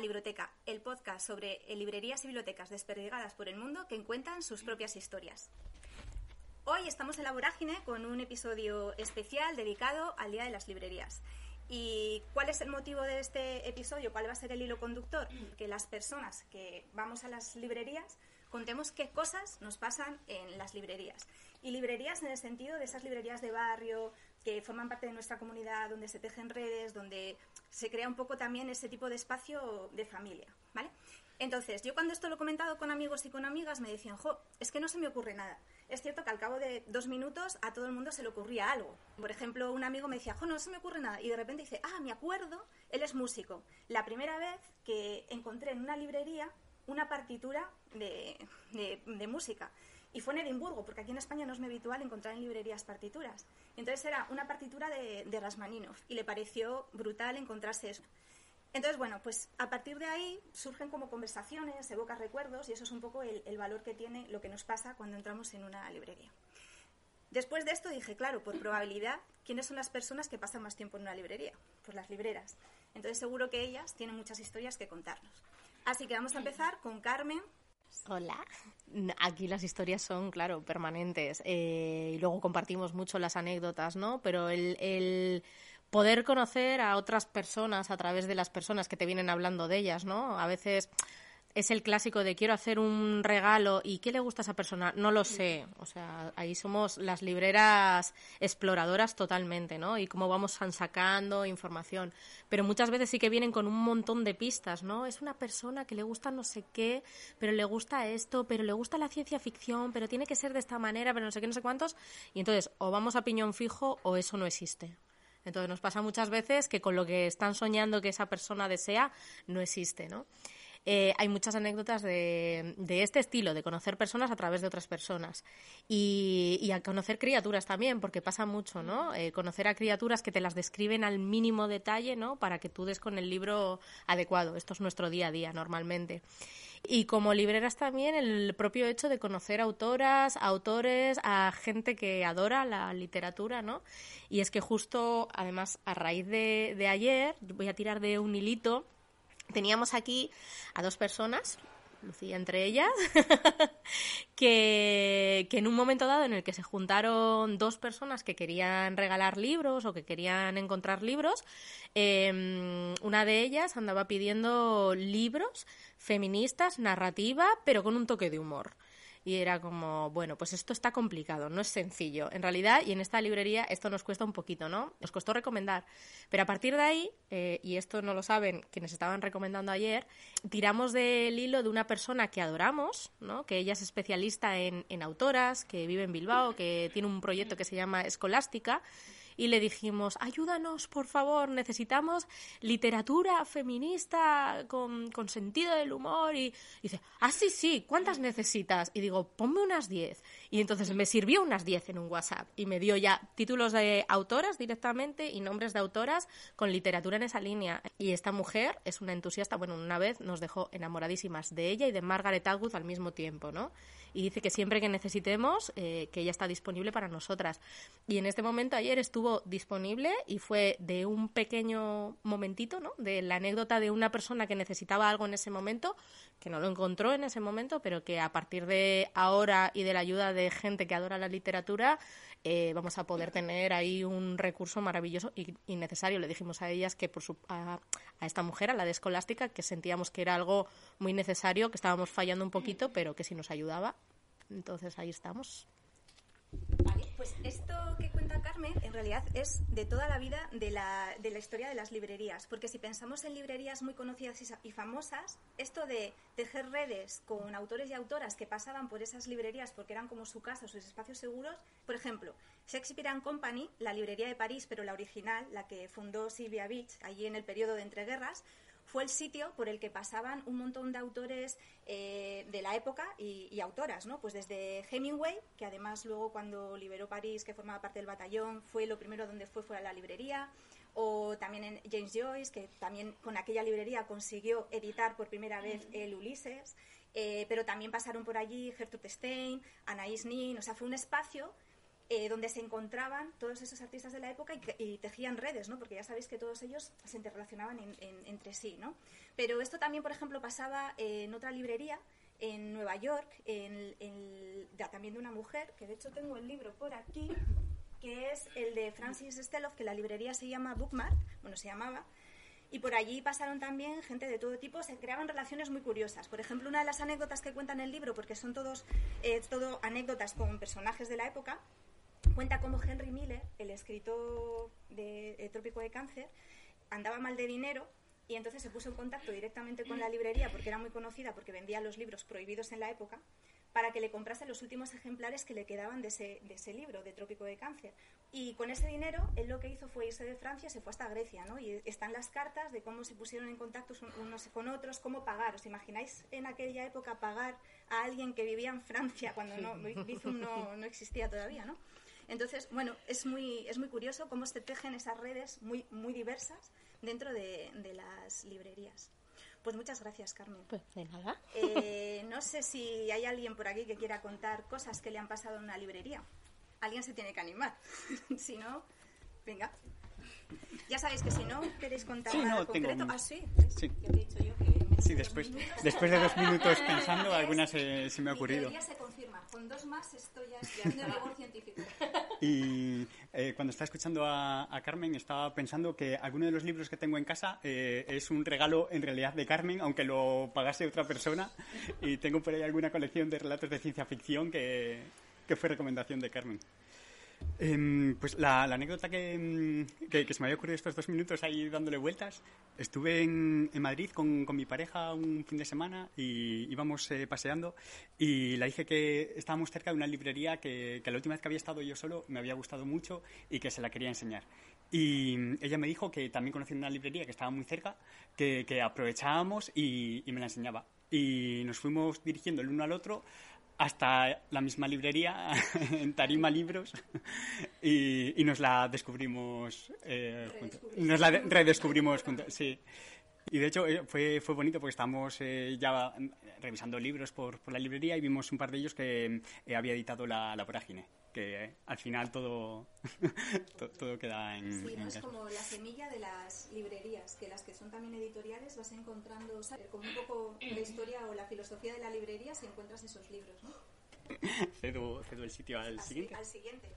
[0.00, 4.96] Libroteca, el podcast sobre librerías y bibliotecas desperdigadas por el mundo que encuentran sus propias
[4.96, 5.50] historias.
[6.64, 11.22] Hoy estamos en la vorágine con un episodio especial dedicado al Día de las Librerías.
[11.68, 14.12] ¿Y cuál es el motivo de este episodio?
[14.12, 15.28] ¿Cuál va a ser el hilo conductor?
[15.56, 18.18] Que las personas que vamos a las librerías
[18.50, 21.26] contemos qué cosas nos pasan en las librerías.
[21.62, 24.12] Y librerías en el sentido de esas librerías de barrio
[24.48, 27.36] que forman parte de nuestra comunidad, donde se tejen redes, donde
[27.68, 30.88] se crea un poco también ese tipo de espacio de familia, ¿vale?
[31.38, 34.40] Entonces, yo cuando esto lo he comentado con amigos y con amigas me decían, jo,
[34.58, 35.58] es que no se me ocurre nada.
[35.90, 38.72] Es cierto que al cabo de dos minutos a todo el mundo se le ocurría
[38.72, 38.96] algo.
[39.20, 41.20] Por ejemplo, un amigo me decía, jo, no se me ocurre nada.
[41.20, 43.62] Y de repente dice, ah, me acuerdo, él es músico.
[43.88, 46.50] La primera vez que encontré en una librería
[46.88, 48.34] una partitura de,
[48.72, 49.70] de, música.
[50.18, 52.82] Y fue en Edimburgo, porque aquí en España no es muy habitual encontrar en librerías
[52.82, 53.46] partituras.
[53.76, 58.02] Entonces era una partitura de, de Rasmaninov y le pareció brutal encontrarse eso.
[58.72, 62.90] Entonces, bueno, pues a partir de ahí surgen como conversaciones, evoca recuerdos y eso es
[62.90, 66.32] un poco el, valor que tiene lo que nos pasa cuando entramos en una librería.
[67.30, 70.96] Después de esto dije, claro, por probabilidad, ¿quiénes son las personas que pasan más tiempo
[70.96, 71.52] en una librería?
[71.84, 72.56] Pues las libreras.
[72.96, 75.30] Entonces seguro que ellas tienen muchas historias que contarnos.
[75.84, 77.40] Así que vamos a empezar con Carmen.
[78.08, 78.36] Hola.
[79.20, 81.42] Aquí las historias son, claro, permanentes.
[81.44, 84.20] Eh, y luego compartimos mucho las anécdotas, ¿no?
[84.22, 85.42] Pero el
[85.90, 89.78] poder conocer a otras personas a través de las personas que te vienen hablando de
[89.78, 90.38] ellas, ¿no?
[90.38, 90.88] A veces
[91.58, 94.92] es el clásico de quiero hacer un regalo y ¿qué le gusta a esa persona?
[94.96, 95.66] No lo sé.
[95.78, 99.98] O sea, ahí somos las libreras exploradoras totalmente, ¿no?
[99.98, 102.12] Y cómo vamos sacando información.
[102.48, 105.04] Pero muchas veces sí que vienen con un montón de pistas, ¿no?
[105.04, 107.02] Es una persona que le gusta no sé qué,
[107.40, 110.60] pero le gusta esto, pero le gusta la ciencia ficción, pero tiene que ser de
[110.60, 111.96] esta manera, pero no sé qué, no sé cuántos.
[112.34, 114.96] Y entonces, o vamos a piñón fijo o eso no existe.
[115.44, 119.10] Entonces nos pasa muchas veces que con lo que están soñando que esa persona desea
[119.46, 120.26] no existe, ¿no?
[120.86, 125.44] Eh, hay muchas anécdotas de, este estilo, de conocer personas a través de otras personas.
[125.88, 129.14] Y, a conocer criaturas también, porque pasa mucho, ¿no?
[129.14, 132.36] Eh, conocer a criaturas que te las describen al mínimo detalle, ¿no?
[132.36, 134.56] Para que tú des con el libro adecuado.
[134.56, 136.22] Esto es nuestro día a día normalmente.
[136.86, 142.64] Y como libreras también el propio hecho de conocer autoras, autores, a gente que adora
[142.64, 143.82] la literatura, ¿no?
[144.30, 148.86] Y es que justo, además, a raíz de ayer, voy a tirar de un hilito,
[149.52, 150.30] teníamos aquí
[150.74, 151.58] a dos personas,
[152.02, 152.90] Lucía entre ellas,
[154.36, 159.36] que, en un momento dado en el que se juntaron dos personas que querían regalar
[159.36, 161.44] libros o que querían encontrar libros,
[161.94, 165.66] em, una de ellas andaba pidiendo libros
[165.96, 168.76] feministas, narrativa, pero con un toque de humor
[169.28, 172.30] y era como, bueno, pues esto está complicado, no es sencillo.
[172.32, 174.94] En realidad, y en esta librería esto nos cuesta un poquito, ¿no?
[175.00, 175.84] Nos costó recomendar.
[176.30, 180.06] Pero a partir de ahí, eh, y esto no lo saben quienes estaban recomendando ayer,
[180.48, 183.44] tiramos del hilo de una persona que adoramos, ¿no?
[183.44, 187.54] Que ella es especialista en, en autoras, que vive en Bilbao, que tiene un proyecto
[187.54, 188.80] que se llama Escolástica
[189.38, 192.26] y le dijimos, ayúdanos, por favor, necesitamos
[192.60, 196.34] literatura feminista con, con sentido del humor.
[196.34, 198.90] Y, dice, ah, sí, sí, ¿cuántas necesitas?
[198.94, 200.24] Y digo, ponme unas 10.
[200.50, 204.04] Y entonces me sirvió unas 10 en un WhatsApp y me dio ya títulos de
[204.08, 207.80] autoras directamente y nombres de autoras con literatura en esa línea.
[207.96, 211.92] Y esta mujer es una entusiasta, bueno, una vez nos dejó enamoradísimas de ella y
[211.92, 213.70] de Margaret Atwood al mismo tiempo, ¿no?
[214.18, 217.60] Y dice que siempre que necesitemos, eh, que ella está disponible para nosotras.
[218.08, 222.90] Y en este momento ayer estuvo disponible y fue de un pequeño momentito, ¿no?
[222.98, 225.94] De la anécdota de una persona que necesitaba algo en ese momento,
[226.38, 229.92] que no lo encontró en ese momento, pero que a partir de ahora y de
[229.92, 231.98] la ayuda de gente que adora la literatura,
[232.44, 236.18] eh, vamos a poder tener ahí un recurso maravilloso y, necesario.
[236.18, 237.80] Le dijimos a ellas que por su, a,
[238.20, 240.66] esta mujer, a la de Escolástica, que sentíamos que era algo
[240.98, 243.96] muy necesario, que estábamos fallando un poquito, pero que si nos ayudaba.
[244.50, 245.66] Entonces ahí estamos.
[247.16, 251.30] Pues esto que cuenta Carmen en realidad es de toda la vida de la, de
[251.30, 255.38] la historia de las librerías, porque si pensamos en librerías muy conocidas y, y famosas,
[255.56, 260.08] esto de tejer redes con autores y autoras que pasaban por esas librerías porque eran
[260.08, 262.34] como su casa, sus espacios seguros, por ejemplo,
[262.66, 266.98] Shakespeare and Company, la librería de París, pero la original, la que fundó Sylvia Beach
[267.02, 268.44] allí en el periodo de entreguerras,
[268.88, 273.06] fue el sitio por el que pasaban un montón de autores eh, de la época
[273.18, 274.18] y, autoras, ¿no?
[274.18, 278.86] Pues desde Hemingway, que además luego cuando liberó París, que formaba parte del batallón, fue
[278.86, 280.50] lo primero donde fue, fue a la librería,
[280.94, 285.86] o también en James Joyce, que también con aquella librería consiguió editar por primera vez
[285.92, 286.76] el Ulises,
[287.14, 291.52] eh, pero también pasaron por allí Gertrude Stein, Anaïs Nin, o sea, fue un espacio
[292.10, 295.78] eh, donde se encontraban todos esos artistas de la época y, tejían redes, ¿no?
[295.78, 297.78] Porque ya sabéis que todos ellos se interrelacionaban
[298.24, 298.94] entre sí, ¿no?
[299.36, 301.98] Pero esto también, por ejemplo, pasaba en otra librería
[302.40, 303.94] en Nueva York, en,
[304.90, 307.30] también de una mujer, que de hecho tengo el libro por aquí,
[308.00, 312.04] que es el de Francis Steloff, que la librería se llama Bookmark, bueno, se llamaba,
[312.70, 316.28] y por allí pasaron también gente de todo tipo, se creaban relaciones muy curiosas.
[316.28, 318.84] Por ejemplo, una de las anécdotas que cuentan en el libro, porque son todos
[319.22, 321.58] eh, todo anécdotas con personajes de la época,
[322.38, 326.28] cuenta cómo Henry Miller, el escritor de Trópico de Cáncer,
[326.88, 327.84] andaba mal de dinero
[328.28, 331.50] y entonces se puso en contacto directamente con la librería porque era muy conocida porque
[331.50, 333.18] vendía los libros prohibidos en la época
[333.72, 337.02] para que le comprase los últimos ejemplares que le quedaban de ese, de ese libro,
[337.02, 337.92] de Trópico de Cáncer.
[338.30, 341.08] Y con ese dinero, él lo que hizo fue irse de Francia, se fue hasta
[341.08, 341.58] Grecia, ¿no?
[341.58, 345.56] Y están las cartas de cómo se pusieron en contacto unos con otros, cómo pagar.
[345.56, 347.56] ¿Os imagináis en aquella época pagar
[347.90, 351.76] a alguien que vivía en Francia cuando no, Bizum no, no existía todavía, ¿no?
[352.28, 356.72] Entonces, bueno, es muy, es muy curioso cómo se tejen esas redes muy, muy diversas
[357.00, 359.10] dentro de, las librerías.
[359.62, 360.62] Pues muchas gracias, Carmen.
[360.68, 361.40] Pues de nada.
[361.54, 365.26] Eh, no sé si hay alguien por aquí que quiera contar cosas que le han
[365.26, 366.22] pasado en una librería.
[366.80, 367.76] Alguien se tiene que animar.
[368.36, 368.84] si no,
[369.44, 369.72] venga.
[370.88, 373.06] Ya sabéis que si no queréis contar nada concreto.
[373.08, 373.44] Ah, sí.
[373.76, 373.90] Sí.
[374.04, 375.50] he dicho yo que sí, después,
[375.82, 378.70] después de dos minutos pensando, alguna se, se me ha ocurrido.
[378.80, 379.42] se confirma.
[379.50, 381.82] Con dos más estoy haciendo rigor científico.
[382.40, 386.96] Y eh, cuando estaba escuchando a, Carmen, estaba pensando que alguno de los libros que
[386.96, 391.02] tengo en casa eh, es un regalo en realidad de Carmen, aunque lo pagase otra
[391.02, 391.50] persona.
[392.00, 395.00] Y tengo por ahí alguna colección de relatos de ciencia ficción que,
[395.48, 396.60] que fue recomendación de Carmen.
[397.60, 401.96] Em, pues la, anécdota em, que, se me había ocurrido estos dos minutos ahí dándole
[401.96, 402.40] vueltas,
[402.76, 407.74] estuve en, Madrid con, mi pareja un fin de semana y íbamos eh, paseando
[408.16, 411.56] y le dije que estábamos cerca de una librería que, la última vez que había
[411.56, 414.44] estado yo solo me había gustado mucho y que se la quería enseñar.
[414.92, 417.96] Y ella me dijo que también conocía una librería que estaba muy cerca,
[418.36, 420.86] que, que aprovechábamos y, y me la enseñaba.
[421.10, 423.24] Y nos fuimos dirigiendo el uno al otro
[423.78, 425.52] hasta la misma librería,
[425.92, 426.92] en Tarima Libros,
[427.80, 430.48] y, nos la descubrimos, eh,
[430.96, 432.78] nos la redescubrimos juntos, sí.
[433.50, 436.12] Y de hecho eh, fue, fue bonito porque estábamos eh, ya
[436.60, 439.40] revisando libros por, por, la librería y vimos un par de ellos que
[439.74, 441.06] había editado la, la vorágine
[441.38, 442.88] que al final todo,
[443.98, 444.72] todo, queda en...
[444.72, 448.90] Sí, es como la semilla de las librerías, que las que son también editoriales vas
[448.90, 453.30] encontrando, como un poco la historia o la filosofía de la librería si encuentras esos
[453.30, 453.70] libros, ¿no?
[454.80, 456.34] cedo, el sitio al siguiente.
[456.34, 456.88] Al siguiente.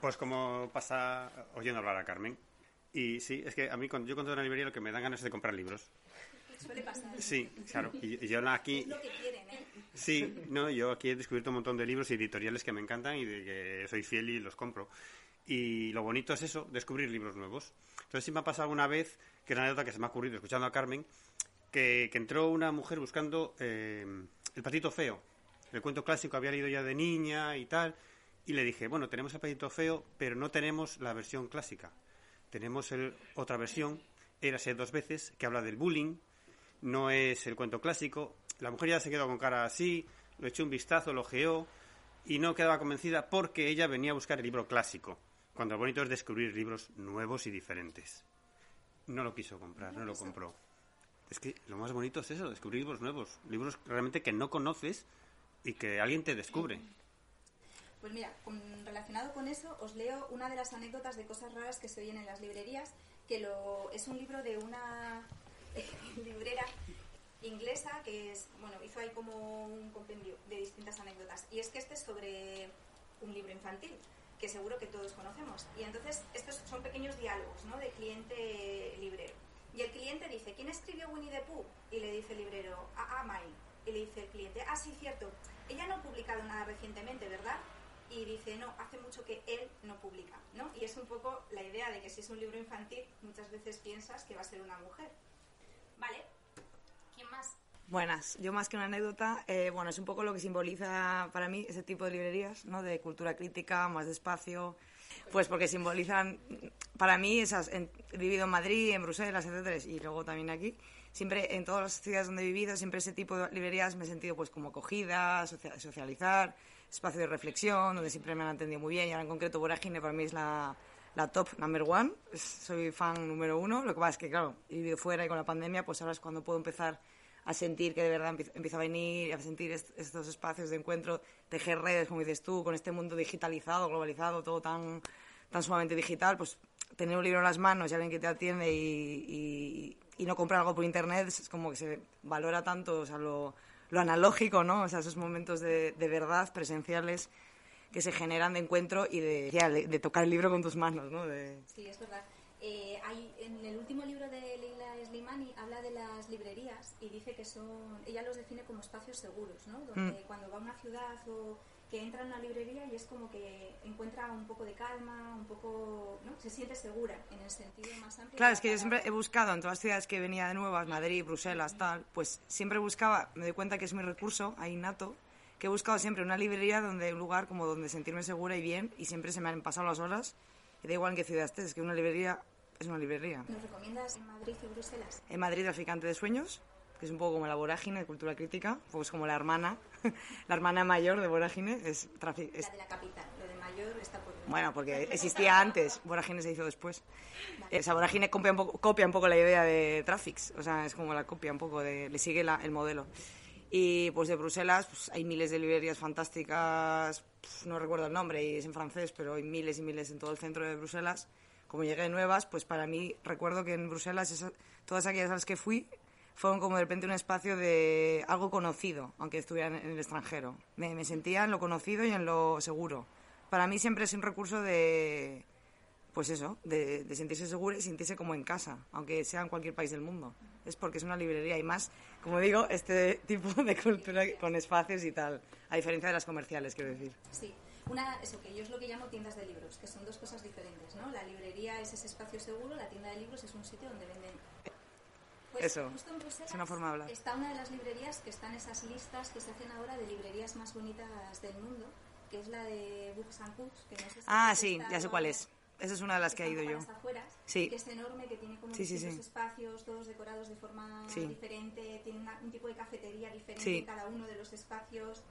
[0.00, 2.38] Pues como pasa oyendo hablar a Carmen.
[2.92, 4.92] Y sí, es que a mí cuando yo cuento en una librería lo que me
[4.92, 5.90] dan ganas es de comprar libros.
[6.58, 7.20] Suele pasar.
[7.20, 7.90] Sí, claro.
[7.94, 8.80] Y, yo aquí...
[8.80, 9.66] Es lo que quieren, ¿eh?
[9.94, 13.16] Sí, no, yo aquí he descubierto un montón de libros y editoriales que me encantan
[13.16, 14.88] y de que soy fiel y los compro.
[15.46, 17.72] Y lo bonito es eso, descubrir libros nuevos.
[17.96, 20.10] Entonces sí me ha pasado una vez, que era una anécdota que se me ha
[20.10, 21.04] ocurrido escuchando a Carmen,
[21.70, 24.06] que, entró una mujer buscando eh,
[24.54, 25.20] El patito feo.
[25.72, 27.94] El cuento clásico había leído ya de niña y tal.
[28.46, 31.92] Y le dije, bueno, tenemos el patito feo, pero no tenemos la versión clásica.
[32.50, 34.02] Tenemos el, otra versión,
[34.40, 36.16] érase dos veces, que habla del bullying,
[36.82, 38.36] no es el cuento clásico.
[38.60, 40.06] La mujer ya se quedó con cara así,
[40.38, 41.66] lo echó un vistazo, lo geó
[42.24, 45.18] y no quedaba convencida porque ella venía a buscar el libro clásico,
[45.54, 48.24] cuando lo bonito es descubrir libros nuevos y diferentes.
[49.06, 50.54] No lo quiso comprar, no lo compró.
[51.30, 55.06] Es que lo más bonito es eso, descubrir libros nuevos, libros realmente que no conoces
[55.64, 56.80] y que alguien te descubre.
[58.00, 58.32] Pues mira,
[58.84, 62.16] relacionado con eso, os leo una de las anécdotas de cosas raras que se oyen
[62.16, 62.92] en las librerías,
[63.28, 65.22] que lo, es un libro de una
[66.24, 66.64] librera
[67.42, 71.46] inglesa que es, bueno, hizo ahí como un compendio de distintas anécdotas.
[71.50, 72.68] Y es que este es sobre
[73.20, 73.96] un libro infantil,
[74.38, 75.66] que seguro que todos conocemos.
[75.78, 77.78] Y entonces estos son pequeños diálogos, ¿no?
[77.78, 79.34] De cliente librero.
[79.74, 81.64] Y el cliente dice, ¿quién escribió Winnie the Pooh?
[81.90, 83.44] Y le dice el librero, ah, ah, May.
[83.86, 85.30] Y le dice el cliente, ah, sí, cierto,
[85.68, 87.58] ella no ha publicado nada recientemente, ¿verdad?
[88.10, 90.68] y dice, no, hace mucho que él no publica, ¿no?
[90.74, 93.78] Y es un poco la idea de que si es un libro infantil, muchas veces
[93.78, 95.08] piensas que va a ser una mujer.
[95.98, 96.24] ¿Vale?
[97.90, 101.48] Buenas, yo más que una anécdota, eh, bueno, es un poco lo que simboliza para
[101.48, 102.84] mí ese tipo de librerías, ¿no?
[102.84, 104.76] De cultura crítica, más despacio,
[105.32, 106.38] pues porque simbolizan,
[106.96, 110.76] para mí, esas, he vivido en Madrid, en Bruselas, etcétera, y luego también aquí,
[111.10, 114.06] siempre en todas las ciudades donde he vivido, siempre ese tipo de librerías me he
[114.06, 116.54] sentido pues como acogida, socializar,
[116.88, 120.00] espacio de reflexión, donde siempre me han entendido muy bien, y ahora en concreto Vorágine
[120.00, 120.76] para mí es la,
[121.16, 124.76] la top number one, soy fan número uno, lo que pasa es que, claro, he
[124.76, 127.00] vivido fuera y con la pandemia, pues ahora es cuando puedo empezar
[127.44, 131.80] a sentir que de verdad empieza a venir, a sentir estos espacios de encuentro, tejer
[131.80, 135.00] redes, como dices tú, con este mundo digitalizado, globalizado, todo tan,
[135.50, 136.58] tan sumamente digital, pues
[136.96, 140.60] tener un libro en las manos y alguien que te atiende y, y, no comprar
[140.60, 143.54] algo por internet es como que se valora tanto, o sea, lo,
[143.88, 144.82] lo analógico, ¿no?
[144.82, 147.30] O sea, esos momentos de, de, verdad presenciales
[147.90, 151.10] que se generan de encuentro y de, de, de tocar el libro con tus manos,
[151.10, 151.24] ¿no?
[151.66, 152.22] Sí, es verdad.
[152.60, 154.79] Eh, hay, en el último libro de Leila
[155.10, 159.66] Slimani habla de las librerías y dice que son, ella los define como espacios seguros,
[159.66, 159.80] ¿no?
[159.80, 160.26] Donde mm.
[160.26, 161.58] cuando va a una ciudad o
[161.90, 165.44] que entra en una librería y es como que encuentra un poco de calma, un
[165.46, 166.32] poco, ¿no?
[166.40, 168.36] Se siente segura en el sentido más amplio.
[168.36, 170.86] Claro, es que yo siempre he buscado en todas las ciudades que venía de nuevas,
[170.86, 175.16] Madrid, Bruselas, tal, pues siempre buscaba, me doy cuenta que es mi recurso, ahí nato,
[175.58, 178.94] que he buscado siempre una librería donde un lugar como donde sentirme segura y bien
[178.96, 180.36] y siempre se me han pasado las horas
[180.84, 182.40] y da igual en qué ciudad estés, es que una librería
[182.80, 183.44] es una librería.
[183.46, 185.22] ¿Nos recomiendas en Madrid y Bruselas?
[185.28, 186.62] En Madrid, Traficante de Sueños,
[186.98, 189.76] que es un poco como la vorágine de cultura crítica, pues como la hermana,
[190.48, 191.78] la hermana mayor de vorágine.
[191.84, 194.32] Es, La de la capital, lo de mayor está por...
[194.48, 197.02] Bueno, porque existía antes, vorágine se hizo después.
[197.70, 200.94] Esa vorágine copia un, poco, copia un poco la idea de Traffics, o sea, es
[200.94, 203.06] como la copia un poco, de, le sigue el modelo.
[203.70, 207.24] Y pues de Bruselas pues, hay miles de librerías fantásticas,
[207.66, 210.32] no recuerdo el nombre y es en francés, pero hay miles y miles en todo
[210.32, 211.28] el centro de Bruselas
[211.70, 214.44] como llegué nuevas, pues para mí recuerdo que en Bruselas
[214.86, 215.86] todas aquellas a las que fui
[216.34, 220.56] fueron como de repente un espacio de algo conocido, aunque estuviera en, el extranjero.
[220.76, 223.06] Me, sentía en lo conocido y en lo seguro.
[223.50, 225.44] Para mí siempre es un recurso de,
[226.12, 229.92] pues eso, de, sentirse seguro y sentirse como en casa, aunque sea en cualquier país
[229.92, 230.34] del mundo.
[230.64, 231.92] Es porque es una librería y más,
[232.24, 236.74] como digo, este tipo de cultura con espacios y tal, a diferencia de las comerciales,
[236.74, 237.12] quiero decir.
[237.30, 237.54] Sí.
[237.90, 240.44] Una, eso que yo es lo que llamo tiendas de libros, que son dos cosas
[240.44, 241.10] diferentes, ¿no?
[241.10, 244.30] La librería es ese espacio seguro, la tienda de libros es un sitio donde venden...
[245.50, 245.90] Pues eso,
[246.46, 247.10] es una forma de hablar.
[247.10, 250.54] Está una de las librerías que están esas listas que se hacen ahora de librerías
[250.54, 251.86] más bonitas del mundo,
[252.30, 255.08] que es la de Books and Cooks, que no sé si Ah, sí, ya sé
[255.08, 255.48] cuál es.
[255.80, 256.78] Esa es una de las que he ido yo.
[256.78, 257.68] Afueras, sí.
[257.68, 262.52] Que es enorme, que tiene como sí, espacios, todos decorados de forma diferente, tiene un
[262.52, 265.24] tipo de cafetería diferente en cada uno de los espacios.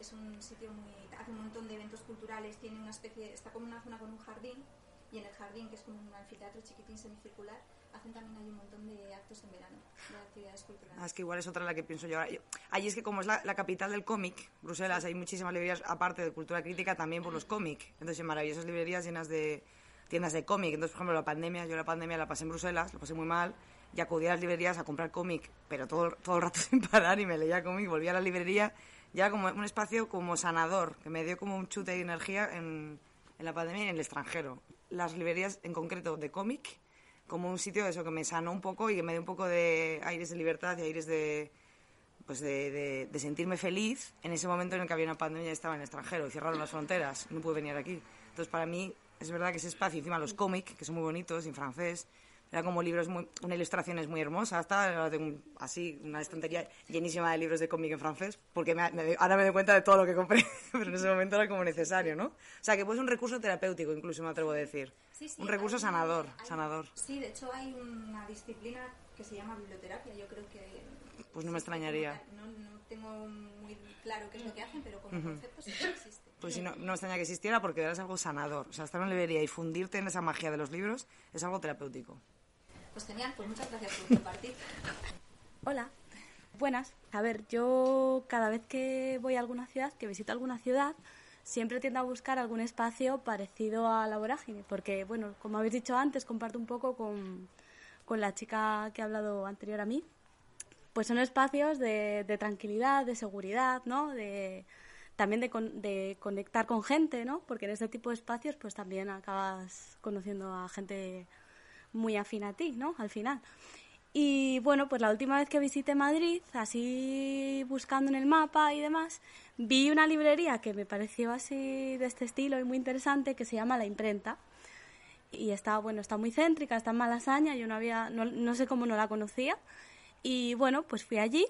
[0.00, 0.92] Es un sitio muy.
[1.18, 3.32] hace un montón de eventos culturales, tiene una especie.
[3.32, 4.64] está como una zona con un jardín,
[5.12, 7.60] y en el jardín, que es como un anfiteatro chiquitín semicircular,
[7.92, 9.76] hacen también hay un montón de actos en verano,
[10.10, 10.98] de actividades culturales.
[11.00, 12.32] Ah, es que igual es otra la que pienso yo ahora.
[12.70, 16.32] Allí es que como es la, capital del cómic, Bruselas, hay muchísimas librerías, aparte de
[16.32, 17.86] cultura crítica, también por los cómics.
[17.92, 19.62] Entonces, hay maravillosas librerías llenas de
[20.08, 20.74] tiendas de cómic.
[20.74, 23.26] Entonces, por ejemplo, la pandemia, yo la pandemia la pasé en Bruselas, lo pasé muy
[23.26, 23.54] mal,
[23.94, 27.20] y acudí a las librerías a comprar cómic, pero todo, todo el rato sin parar
[27.20, 28.74] y me leía cómic, volví a la librería
[29.14, 32.98] ya como un espacio como sanador, que me dio como un chute de energía en,
[33.38, 34.58] la pandemia y en el extranjero.
[34.90, 36.78] Las librerías en concreto de cómic,
[37.26, 39.26] como un sitio de eso que me sanó un poco y que me dio un
[39.26, 41.50] poco de aires de libertad y aires de
[42.26, 45.52] pues de, de, sentirme feliz en ese momento en el que había una pandemia y
[45.52, 48.00] estaba en el extranjero y cerraron las fronteras, no pude venir aquí.
[48.30, 51.44] Entonces, para mí, es verdad que ese espacio, encima los cómics, que son muy bonitos,
[51.44, 52.06] en francés,
[52.54, 57.32] era como libros, muy, una ilustración es muy hermosa, hasta tengo así una estantería llenísima
[57.32, 58.76] de libros de cómic en francés, porque
[59.18, 61.64] ahora me doy cuenta de todo lo que compré, pero en ese momento era como
[61.64, 62.26] necesario, ¿no?
[62.26, 64.92] O sea, que pues un recurso terapéutico, incluso me atrevo a decir.
[65.38, 66.86] un recurso sanador, sanador.
[66.94, 70.60] Sí, de hecho hay una disciplina que se llama biblioterapia, yo creo que...
[71.32, 72.22] Pues no me extrañaría.
[72.36, 73.26] No, no, tengo
[73.62, 76.30] muy claro qué es lo que hacen, pero como concepto sí que existe.
[76.40, 78.68] Pues si no, no extraña que existiera porque eras algo sanador.
[78.68, 81.58] O sea, estar en librería y fundirte en esa magia de los libros es algo
[81.58, 82.20] terapéutico.
[82.94, 84.54] Pues genial, pues muchas gracias por compartir.
[85.64, 85.88] Hola,
[86.60, 86.92] buenas.
[87.10, 90.94] A ver, yo cada vez que voy a alguna ciudad, que visito alguna ciudad,
[91.42, 95.96] siempre tiendo a buscar algún espacio parecido a la vorágine, porque, bueno, como habéis dicho
[95.96, 97.48] antes, comparto un poco con,
[98.04, 100.04] con la chica que ha hablado anterior a mí,
[100.92, 104.10] pues son espacios de, de tranquilidad, de seguridad, ¿no?
[104.10, 104.64] De,
[105.16, 107.40] también de, de, conectar con gente, ¿no?
[107.40, 111.26] Porque en este tipo de espacios pues también acabas conociendo a gente
[111.94, 112.94] muy afín a ti, ¿no?
[112.98, 113.40] Al final.
[114.16, 118.80] Y bueno, pues la última vez que visité Madrid, así buscando en el mapa y
[118.80, 119.20] demás,
[119.56, 123.56] vi una librería que me pareció así de este estilo y muy interesante que se
[123.56, 124.36] llama La Imprenta.
[125.32, 128.86] Y está, bueno, está muy céntrica, está en Malasaña, yo no había, no, sé cómo
[128.86, 129.58] no la conocía.
[130.22, 131.46] Y bueno, pues fui allí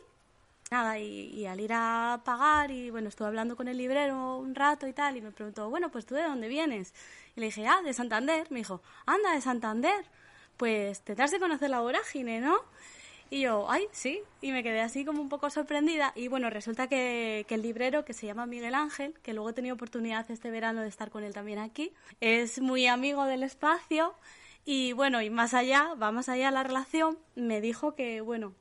[0.70, 4.88] nada, y, al ir a pagar, y bueno, estuve hablando con el librero un rato
[4.88, 6.94] y tal, y me preguntó, bueno, pues tú de dónde vienes?
[7.36, 8.46] Y le dije, ah, de Santander.
[8.50, 10.04] Me dijo, anda, de Santander.
[10.56, 12.56] Pues tendrás de conocer la vorágine, ¿no?
[13.30, 16.12] Y yo, ay, sí, y me quedé así como un poco sorprendida.
[16.14, 19.52] Y bueno, resulta que, que, el librero, que se llama Miguel Ángel, que luego he
[19.52, 24.14] tenido oportunidad este verano de estar con él también aquí, es muy amigo del espacio.
[24.66, 28.54] Y bueno, y más allá, va más allá la relación, me dijo que, bueno,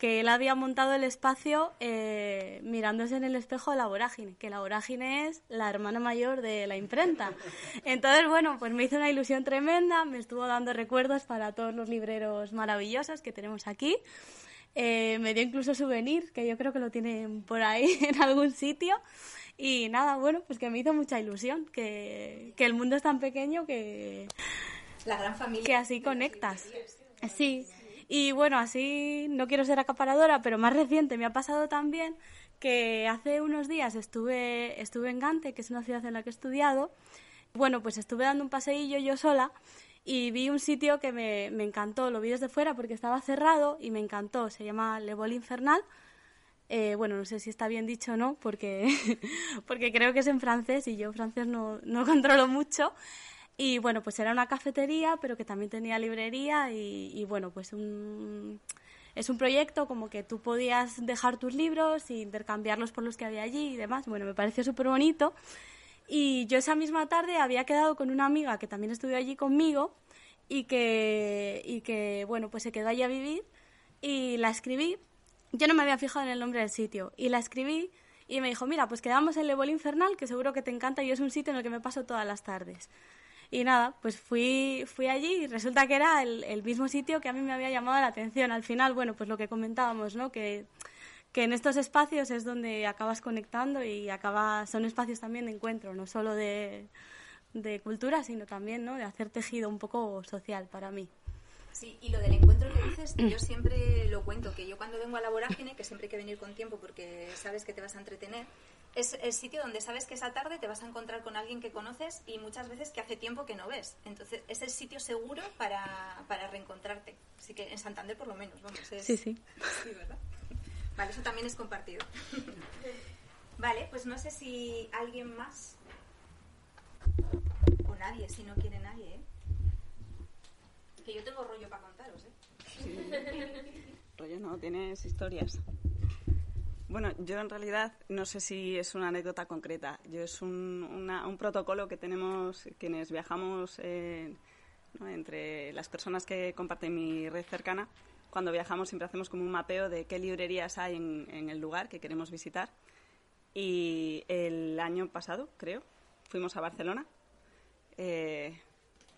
[0.00, 4.48] que él había montado el espacio eh, mirándose en el espejo de la vorágine, que
[4.48, 7.34] la vorágine es la hermana mayor de la imprenta.
[7.84, 11.90] Entonces, bueno, pues me hizo una ilusión tremenda, me estuvo dando recuerdos para todos los
[11.90, 13.94] libreros maravillosos que tenemos aquí.
[14.74, 18.52] Eh, me dio incluso souvenir, que yo creo que lo tienen por ahí en algún
[18.52, 18.96] sitio.
[19.58, 23.20] Y nada, bueno, pues que me hizo mucha ilusión, que, que el mundo es tan
[23.20, 24.28] pequeño que...
[25.04, 25.64] La gran familia.
[25.64, 26.70] Que así conectas.
[27.36, 27.66] Sí,
[28.12, 32.16] y bueno, así no quiero ser acaparadora, pero más reciente me ha pasado también
[32.58, 36.30] que hace unos días estuve, estuve en Gante, que es una ciudad en la que
[36.30, 36.90] he estudiado.
[37.54, 39.52] Bueno, pues estuve dando un paseillo yo sola
[40.04, 42.10] y vi un sitio que me, encantó.
[42.10, 44.50] Lo vi desde fuera porque estaba cerrado y me encantó.
[44.50, 45.80] Se llama Le Vol Infernal.
[46.68, 48.88] Eh, bueno, no sé si está bien dicho o no, porque,
[49.68, 52.92] porque creo que es en francés y yo francés no, no controlo mucho.
[53.62, 58.58] Y bueno, pues era una cafetería, pero que también tenía librería y, bueno, pues un,
[59.14, 63.26] es un proyecto como que tú podías dejar tus libros e intercambiarlos por los que
[63.26, 64.06] había allí y demás.
[64.06, 65.34] Bueno, me pareció súper bonito.
[66.08, 69.94] Y yo esa misma tarde había quedado con una amiga que también estudió allí conmigo
[70.48, 73.44] y que, y que bueno, pues se quedó allí a vivir
[74.00, 74.96] y la escribí.
[75.52, 77.90] Yo no me había fijado en el nombre del sitio y la escribí
[78.26, 81.10] y me dijo, mira, pues quedamos en Lebol Infernal, que seguro que te encanta y
[81.10, 82.88] es un sitio en el que me paso todas las tardes.
[83.50, 87.32] Y nada, pues fui, fui allí y resulta que era el, mismo sitio que a
[87.32, 88.52] mí me había llamado la atención.
[88.52, 90.30] Al final, bueno, pues lo que comentábamos, ¿no?
[90.30, 90.66] Que,
[91.32, 95.94] que en estos espacios es donde acabas conectando y acaba, son espacios también de encuentro,
[95.94, 96.86] no solo de,
[97.54, 98.94] de cultura, sino también ¿no?
[98.96, 101.08] de hacer tejido un poco social para mí.
[101.72, 105.16] Sí, y lo del encuentro que dices, yo siempre lo cuento, que yo cuando vengo
[105.16, 107.94] a la vorágine, que siempre hay que venir con tiempo porque sabes que te vas
[107.94, 108.44] a entretener,
[108.94, 111.70] es el sitio donde sabes que esa tarde te vas a encontrar con alguien que
[111.70, 113.96] conoces y muchas veces que hace tiempo que no ves.
[114.04, 117.14] Entonces, es el sitio seguro para, para reencontrarte.
[117.38, 118.80] Así que en Santander, por lo menos, vamos.
[118.80, 119.16] Sí, sí.
[119.16, 120.18] Sí, ¿verdad?
[120.96, 122.04] Vale, eso también es compartido.
[123.58, 125.76] vale, pues no sé si alguien más
[127.88, 129.20] o nadie, si no quiere nadie, ¿eh?
[131.04, 133.92] Que yo tengo rollo para contaros, ¿eh?
[134.18, 135.58] rollo no, tienes historias.
[136.90, 140.00] Bueno, yo en realidad no sé si es una anécdota concreta.
[140.10, 144.34] Yo es un, protocolo que tenemos quienes viajamos eh,
[145.00, 147.88] entre las personas que comparten mi red cercana.
[148.28, 152.00] Cuando viajamos siempre hacemos como un mapeo de qué librerías hay en, el lugar que
[152.00, 152.70] queremos visitar.
[153.54, 155.84] Y el año pasado, creo,
[156.28, 157.06] fuimos a Barcelona.
[157.98, 158.60] Eh,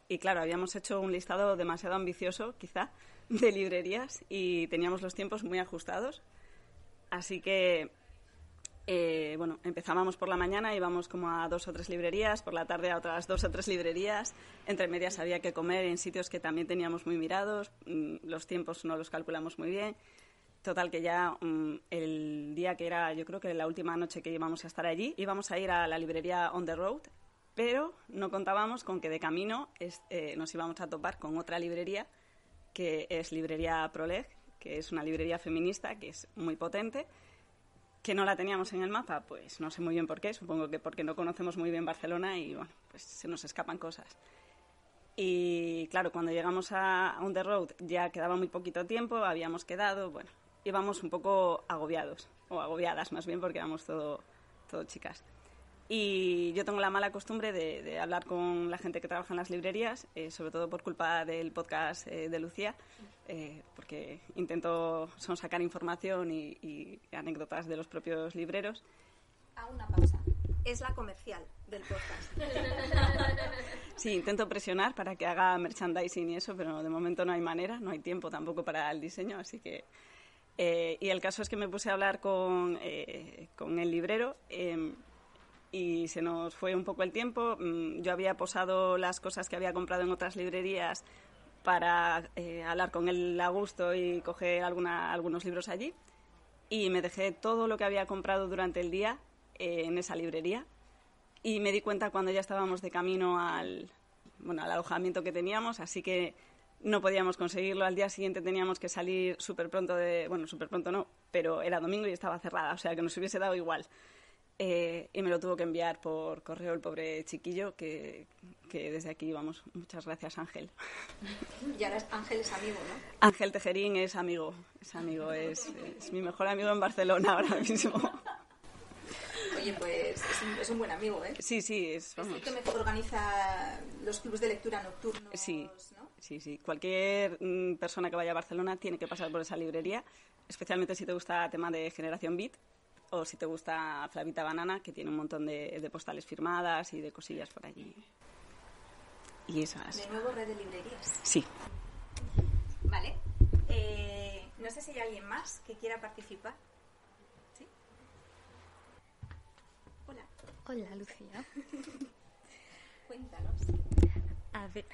[0.09, 2.91] y claro, habíamos hecho un listado demasiado ambicioso, quizá,
[3.31, 6.23] de librerías y teníamos los tiempos muy ajustados
[7.13, 7.91] Así que,
[8.87, 12.65] eh, bueno, empezábamos por la mañana, íbamos como a dos o tres librerías, por la
[12.65, 16.41] tarde a otras dos o tres librerías, entre medias había que comer en sitios que
[16.41, 19.95] también teníamos muy mirados, mm, los tiempos no los calculamos muy bien.
[20.63, 24.31] Total, que ya mm, el día que era, yo creo que la última noche que
[24.31, 27.03] íbamos a estar allí, íbamos a ir a la librería On the Road,
[27.55, 32.07] pero no contábamos con que de camino eh, nos íbamos a topar con otra librería,
[32.73, 34.27] que es Librería Proleg,
[34.63, 37.05] que es una librería feminista que es muy potente,
[38.01, 40.71] que no la teníamos en el mapa, pues no sé muy bien por qué, supongo
[40.71, 44.07] que porque no conocemos muy bien Barcelona y bueno, pues se nos escapan cosas.
[45.17, 50.31] Y claro, cuando llegamos a On Road ya quedaba muy poquito tiempo, habíamos quedado, bueno,
[50.63, 54.21] íbamos un poco agobiados, o agobiadas más bien porque éramos todo,
[54.71, 55.25] todo chicas.
[55.95, 59.51] Y yo tengo la mala costumbre de, hablar con la gente que trabaja en las
[59.51, 62.75] librerías, eh, sobre todo por culpa del podcast eh, de Lucía,
[63.29, 68.83] eh, porque intento son sacar información y, anécdotas de los propios libreros.
[69.55, 70.19] A una pausa.
[70.65, 72.39] Es la comercial del podcast.
[73.97, 77.79] Sí, intento presionar para que haga merchandising y eso, pero de momento no hay manera,
[77.79, 79.85] no hay tiempo tampoco para el diseño, así que...
[80.57, 82.79] y el caso es que me puse a hablar con,
[83.55, 84.97] con el librero em,
[85.73, 87.57] y se nos fue un poco el tiempo.
[87.59, 91.05] Mm, yo había posado las cosas que había comprado en otras librerías
[91.65, 95.95] para eh, hablar con él a gusto y coger alguna, algunos libros allí.
[96.69, 99.19] Y me dejé todo lo que había comprado durante el día
[99.59, 100.67] eh, en esa librería
[101.43, 103.91] y me di cuenta cuando ya estábamos de camino al,
[104.39, 106.35] bueno, al alojamiento que teníamos, así que
[106.81, 107.85] no podíamos conseguirlo.
[107.85, 110.29] Al día siguiente teníamos que salir súper pronto de...
[110.29, 113.39] Bueno, súper pronto no, pero era domingo y estaba cerrada, o sea que nos hubiese
[113.39, 113.87] dado igual.
[114.59, 118.27] Eh, y me lo tuvo que enviar por correo el pobre chiquillo, que,
[118.71, 120.71] que desde aquí, vamos, muchas gracias Ángel.
[121.79, 122.95] Y ahora Ángel es amigo, ¿no?
[123.27, 127.93] Ángel Tejerín es amigo, es amigo, es, es mi mejor amigo en Barcelona ahora mismo.
[129.57, 131.35] Oye, pues es un, es un buen amigo, ¿eh?
[131.39, 135.69] Sí, sí, es, Es el vamos, que me organiza los clubes de lectura nocturnos, Sí.
[135.97, 136.09] ¿no?
[136.19, 136.59] Sí, sí.
[136.59, 140.05] Cualquier mm, persona que vaya a Barcelona tiene que pasar por esa librería,
[140.49, 142.53] especialmente si te gusta tema de generación Beat
[143.13, 147.01] o si te gusta Flavita Banana, que tiene un montón de, de postales firmadas y
[147.01, 147.95] de cosillas por allí.
[149.47, 149.97] Y esas.
[149.99, 151.21] De nuevo, red de librerías.
[151.23, 151.45] Sí.
[152.85, 153.19] Vale.
[153.69, 156.55] Eh, no sé si hay alguien más que quiera participar.
[157.59, 157.67] ¿Sí?
[160.07, 160.27] Hola,
[160.67, 161.45] Hola, Lucía.
[163.09, 163.61] cuéntanos.
[164.55, 164.87] A ver,